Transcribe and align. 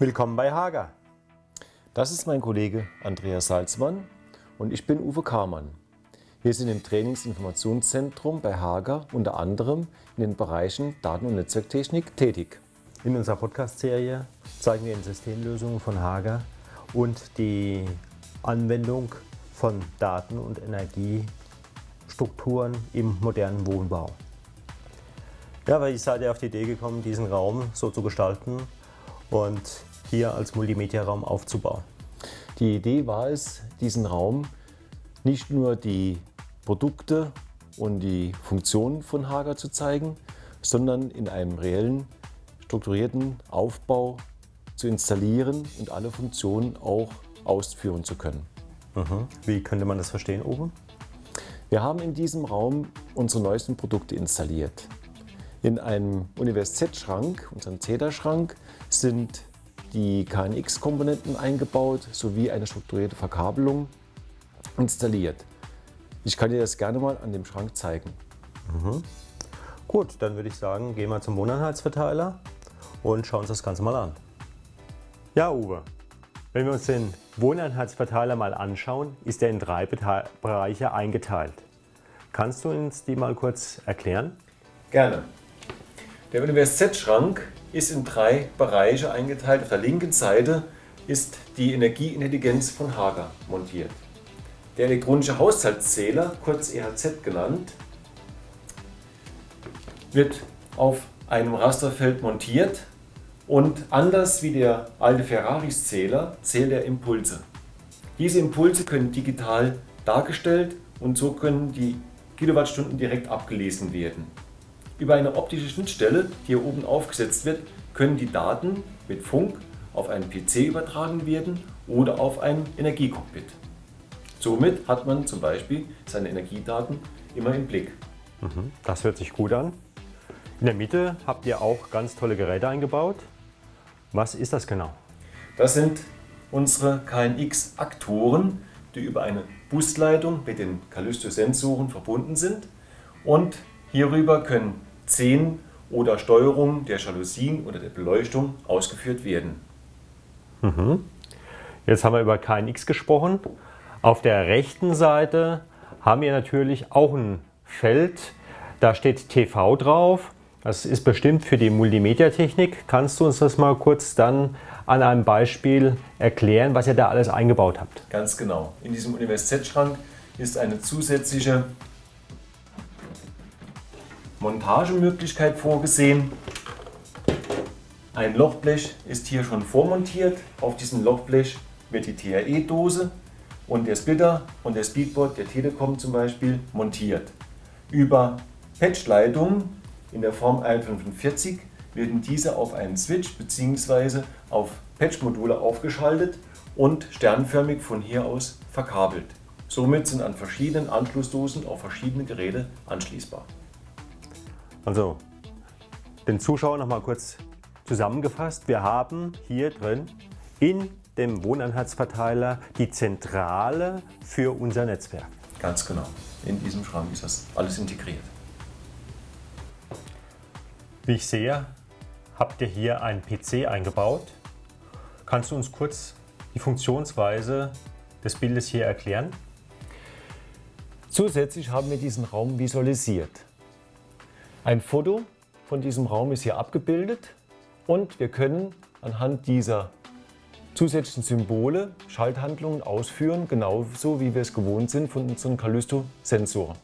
Willkommen 0.00 0.36
bei 0.36 0.52
Hager. 0.52 0.90
Das 1.92 2.12
ist 2.12 2.28
mein 2.28 2.40
Kollege 2.40 2.86
Andreas 3.02 3.48
Salzmann 3.48 4.06
und 4.56 4.72
ich 4.72 4.86
bin 4.86 5.00
Uwe 5.00 5.24
Kamann. 5.24 5.72
Wir 6.40 6.54
sind 6.54 6.68
im 6.68 6.84
Trainingsinformationszentrum 6.84 8.40
bei 8.40 8.54
Hager 8.54 9.08
unter 9.12 9.36
anderem 9.36 9.88
in 10.16 10.22
den 10.22 10.36
Bereichen 10.36 10.94
Daten- 11.02 11.26
und 11.26 11.34
Netzwerktechnik 11.34 12.16
tätig. 12.16 12.60
In 13.02 13.16
unserer 13.16 13.34
Podcast-Serie 13.34 14.24
zeigen 14.60 14.84
wir 14.84 14.92
Ihnen 14.92 15.02
Systemlösungen 15.02 15.80
von 15.80 15.98
Hager 15.98 16.42
und 16.92 17.36
die 17.36 17.84
Anwendung 18.44 19.12
von 19.52 19.82
Daten- 19.98 20.38
und 20.38 20.62
Energiestrukturen 20.62 22.76
im 22.92 23.18
modernen 23.20 23.66
Wohnbau. 23.66 24.12
Ja, 25.66 25.80
weil 25.80 25.96
ich 25.96 26.02
seid 26.02 26.22
ihr 26.22 26.30
auf 26.30 26.38
die 26.38 26.46
Idee 26.46 26.66
gekommen, 26.66 27.02
diesen 27.02 27.26
Raum 27.26 27.68
so 27.72 27.90
zu 27.90 28.00
gestalten 28.00 28.60
und 29.30 29.60
hier 30.10 30.34
als 30.34 30.54
Multimedia-Raum 30.54 31.24
aufzubauen. 31.24 31.82
Die 32.58 32.76
Idee 32.76 33.06
war 33.06 33.28
es, 33.28 33.62
diesen 33.80 34.06
Raum 34.06 34.46
nicht 35.24 35.50
nur 35.50 35.76
die 35.76 36.18
Produkte 36.64 37.32
und 37.76 38.00
die 38.00 38.32
Funktionen 38.42 39.02
von 39.02 39.28
Hager 39.28 39.56
zu 39.56 39.68
zeigen, 39.68 40.16
sondern 40.62 41.10
in 41.10 41.28
einem 41.28 41.58
reellen, 41.58 42.06
strukturierten 42.64 43.36
Aufbau 43.50 44.16
zu 44.76 44.88
installieren 44.88 45.66
und 45.78 45.90
alle 45.90 46.10
Funktionen 46.10 46.76
auch 46.76 47.10
ausführen 47.44 48.04
zu 48.04 48.16
können. 48.16 48.44
Mhm. 48.94 49.28
Wie 49.44 49.62
könnte 49.62 49.84
man 49.84 49.98
das 49.98 50.10
verstehen 50.10 50.42
oben? 50.42 50.72
Wir 51.70 51.82
haben 51.82 51.98
in 52.00 52.14
diesem 52.14 52.44
Raum 52.44 52.88
unsere 53.14 53.42
neuesten 53.42 53.76
Produkte 53.76 54.14
installiert. 54.14 54.88
In 55.62 55.78
einem 55.78 56.26
Univers-Z-Schrank, 56.38 57.48
unserem 57.52 57.80
CEDA-Schrank, 57.80 58.56
sind 58.88 59.42
die 59.92 60.24
KNX-Komponenten 60.24 61.36
eingebaut 61.36 62.08
sowie 62.12 62.50
eine 62.50 62.66
strukturierte 62.66 63.16
Verkabelung 63.16 63.88
installiert. 64.76 65.44
Ich 66.24 66.36
kann 66.36 66.50
dir 66.50 66.60
das 66.60 66.76
gerne 66.76 66.98
mal 66.98 67.16
an 67.22 67.32
dem 67.32 67.44
Schrank 67.44 67.76
zeigen. 67.76 68.12
Mhm. 68.72 69.02
Gut, 69.86 70.16
dann 70.18 70.36
würde 70.36 70.48
ich 70.48 70.56
sagen, 70.56 70.94
gehen 70.94 71.08
wir 71.08 71.20
zum 71.20 71.36
Wohneinheitsverteiler 71.36 72.38
und 73.02 73.26
schauen 73.26 73.40
uns 73.40 73.48
das 73.48 73.62
Ganze 73.62 73.82
mal 73.82 73.96
an. 73.96 74.12
Ja, 75.34 75.50
Uwe, 75.50 75.82
wenn 76.52 76.66
wir 76.66 76.72
uns 76.72 76.86
den 76.86 77.14
Wohneinheitsverteiler 77.36 78.36
mal 78.36 78.52
anschauen, 78.52 79.16
ist 79.24 79.42
er 79.42 79.50
in 79.50 79.58
drei 79.58 79.86
Bereiche 79.86 80.92
eingeteilt. 80.92 81.54
Kannst 82.32 82.64
du 82.64 82.70
uns 82.70 83.04
die 83.04 83.16
mal 83.16 83.34
kurz 83.34 83.80
erklären? 83.86 84.36
Gerne. 84.90 85.22
Der 86.32 86.42
Univers 86.42 86.76
Z-Schrank 86.76 87.40
ist 87.72 87.90
in 87.90 88.04
drei 88.04 88.48
Bereiche 88.56 89.12
eingeteilt. 89.12 89.62
Auf 89.62 89.68
der 89.68 89.78
linken 89.78 90.12
Seite 90.12 90.64
ist 91.06 91.38
die 91.56 91.72
Energieintelligenz 91.74 92.70
von 92.70 92.96
Hager 92.96 93.30
montiert. 93.48 93.90
Der 94.76 94.86
elektronische 94.86 95.38
Haushaltszähler, 95.38 96.36
kurz 96.44 96.72
EHZ 96.72 97.22
genannt, 97.22 97.72
wird 100.12 100.40
auf 100.76 101.02
einem 101.28 101.54
Rasterfeld 101.54 102.22
montiert 102.22 102.80
und 103.46 103.84
anders 103.90 104.42
wie 104.42 104.52
der 104.52 104.88
alte 104.98 105.24
Ferraris-Zähler 105.24 106.36
zählt 106.42 106.70
er 106.70 106.84
Impulse. 106.84 107.40
Diese 108.18 108.38
Impulse 108.38 108.84
können 108.84 109.12
digital 109.12 109.78
dargestellt 110.04 110.76
und 111.00 111.18
so 111.18 111.32
können 111.32 111.72
die 111.72 111.96
Kilowattstunden 112.36 112.98
direkt 112.98 113.28
abgelesen 113.28 113.92
werden. 113.92 114.26
Über 114.98 115.14
eine 115.14 115.36
optische 115.36 115.68
Schnittstelle, 115.68 116.24
die 116.42 116.48
hier 116.48 116.64
oben 116.64 116.84
aufgesetzt 116.84 117.44
wird, 117.44 117.60
können 117.94 118.16
die 118.16 118.30
Daten 118.30 118.82
mit 119.06 119.22
Funk 119.22 119.54
auf 119.94 120.08
einen 120.08 120.28
PC 120.28 120.66
übertragen 120.66 121.24
werden 121.24 121.62
oder 121.86 122.18
auf 122.18 122.40
ein 122.40 122.64
Energiecockpit. 122.76 123.44
Somit 124.40 124.88
hat 124.88 125.06
man 125.06 125.26
zum 125.26 125.40
Beispiel 125.40 125.86
seine 126.06 126.30
Energiedaten 126.30 126.98
immer 127.36 127.54
im 127.54 127.66
Blick. 127.66 127.92
Mhm, 128.40 128.72
das 128.84 129.04
hört 129.04 129.16
sich 129.16 129.32
gut 129.32 129.52
an. 129.52 129.72
In 130.60 130.66
der 130.66 130.74
Mitte 130.74 131.16
habt 131.26 131.46
ihr 131.46 131.62
auch 131.62 131.90
ganz 131.90 132.16
tolle 132.16 132.34
Geräte 132.34 132.68
eingebaut. 132.68 133.16
Was 134.12 134.34
ist 134.34 134.52
das 134.52 134.66
genau? 134.66 134.92
Das 135.56 135.74
sind 135.74 136.00
unsere 136.50 137.00
KNX-Aktoren, 137.06 138.62
die 138.96 139.00
über 139.00 139.22
eine 139.22 139.44
Busleitung 139.70 140.40
mit 140.44 140.58
den 140.58 140.80
Callisto-Sensoren 140.90 141.88
verbunden 141.88 142.34
sind. 142.34 142.66
Und 143.24 143.58
hierüber 143.92 144.42
können 144.42 144.87
10 145.08 145.58
oder 145.90 146.18
Steuerung 146.18 146.84
der 146.84 146.98
Jalousien 146.98 147.66
oder 147.66 147.78
der 147.78 147.88
Beleuchtung 147.88 148.54
ausgeführt 148.66 149.24
werden. 149.24 149.60
Mhm. 150.62 151.04
Jetzt 151.86 152.04
haben 152.04 152.12
wir 152.12 152.20
über 152.20 152.38
KNX 152.38 152.86
gesprochen. 152.86 153.40
Auf 154.02 154.22
der 154.22 154.46
rechten 154.46 154.94
Seite 154.94 155.62
haben 156.02 156.20
wir 156.20 156.32
natürlich 156.32 156.92
auch 156.92 157.14
ein 157.14 157.40
Feld, 157.64 158.20
da 158.80 158.94
steht 158.94 159.28
TV 159.28 159.76
drauf. 159.76 160.32
Das 160.62 160.84
ist 160.84 161.02
bestimmt 161.02 161.44
für 161.44 161.56
die 161.56 161.70
Multimedia-Technik. 161.70 162.86
Kannst 162.86 163.20
du 163.20 163.26
uns 163.26 163.38
das 163.38 163.58
mal 163.58 163.74
kurz 163.76 164.14
dann 164.14 164.56
an 164.86 165.02
einem 165.02 165.24
Beispiel 165.24 165.96
erklären, 166.18 166.74
was 166.74 166.86
ihr 166.86 166.94
da 166.94 167.08
alles 167.08 167.28
eingebaut 167.28 167.80
habt? 167.80 168.08
Ganz 168.10 168.36
genau. 168.36 168.72
In 168.82 168.92
diesem 168.92 169.14
Univers 169.14 169.46
Z-Schrank 169.46 169.98
ist 170.36 170.58
eine 170.58 170.80
zusätzliche 170.80 171.64
Montagemöglichkeit 174.40 175.58
vorgesehen. 175.58 176.30
Ein 178.14 178.36
Lochblech 178.36 178.94
ist 179.08 179.26
hier 179.26 179.42
schon 179.42 179.62
vormontiert. 179.62 180.38
Auf 180.60 180.76
diesem 180.76 181.02
Lochblech 181.02 181.56
wird 181.90 182.06
die 182.06 182.14
TRE-Dose 182.14 183.10
und 183.66 183.86
der 183.86 183.96
Splitter 183.96 184.42
und 184.62 184.76
der 184.76 184.84
Speedboard 184.84 185.38
der 185.38 185.46
Telekom 185.46 185.98
zum 185.98 186.12
Beispiel 186.12 186.60
montiert. 186.72 187.32
Über 187.90 188.36
Patchleitungen 188.78 189.64
in 190.12 190.22
der 190.22 190.32
Form 190.32 190.62
145 190.62 191.58
werden 191.94 192.20
diese 192.20 192.56
auf 192.56 192.74
einen 192.74 192.96
Switch 192.96 193.36
bzw. 193.36 194.22
auf 194.50 194.70
Patchmodule 194.98 195.58
aufgeschaltet 195.58 196.38
und 196.76 197.08
sternförmig 197.10 197.82
von 197.82 198.02
hier 198.02 198.24
aus 198.24 198.58
verkabelt. 198.70 199.26
Somit 199.66 200.06
sind 200.06 200.22
an 200.22 200.34
verschiedenen 200.34 200.88
Anschlussdosen 200.88 201.66
auch 201.66 201.80
verschiedene 201.80 202.24
Geräte 202.24 202.66
anschließbar. 202.86 203.44
Also, 204.88 205.18
den 206.26 206.40
Zuschauern 206.40 206.80
noch 206.80 206.86
mal 206.86 207.02
kurz 207.02 207.36
zusammengefasst. 207.84 208.68
Wir 208.68 208.82
haben 208.82 209.32
hier 209.46 209.68
drin 209.68 210.06
in 210.60 210.88
dem 211.18 211.44
Wohneinheitsverteiler 211.44 212.58
die 212.78 212.90
Zentrale 212.90 214.00
für 214.24 214.58
unser 214.58 214.86
Netzwerk. 214.86 215.26
Ganz 215.58 215.84
genau. 215.84 216.06
In 216.46 216.64
diesem 216.64 216.86
Schrank 216.86 217.12
ist 217.12 217.22
das 217.22 217.44
alles 217.54 217.76
integriert. 217.76 218.22
Wie 221.04 221.16
ich 221.16 221.26
sehe, 221.26 221.66
habt 222.38 222.62
ihr 222.62 222.68
hier 222.68 223.02
einen 223.02 223.20
PC 223.20 223.68
eingebaut. 223.68 224.26
Kannst 225.26 225.50
du 225.50 225.56
uns 225.56 225.70
kurz 225.70 226.14
die 226.54 226.60
Funktionsweise 226.60 227.72
des 228.24 228.36
Bildes 228.36 228.68
hier 228.68 228.86
erklären? 228.86 229.32
Zusätzlich 231.10 231.68
haben 231.68 231.90
wir 231.90 231.98
diesen 231.98 232.24
Raum 232.24 232.58
visualisiert. 232.58 233.44
Ein 234.64 234.80
Foto 234.80 235.22
von 235.68 235.80
diesem 235.80 236.06
Raum 236.06 236.32
ist 236.32 236.42
hier 236.42 236.58
abgebildet 236.58 237.30
und 237.86 238.18
wir 238.18 238.28
können 238.28 238.74
anhand 239.00 239.46
dieser 239.46 239.90
zusätzlichen 240.74 241.22
Symbole 241.22 241.92
Schalthandlungen 242.08 242.82
ausführen, 242.82 243.46
genauso 243.48 244.20
wie 244.20 244.34
wir 244.34 244.42
es 244.42 244.52
gewohnt 244.52 244.90
sind 244.90 245.10
von 245.10 245.28
unseren 245.28 245.56
Callisto-Sensoren. 245.56 246.76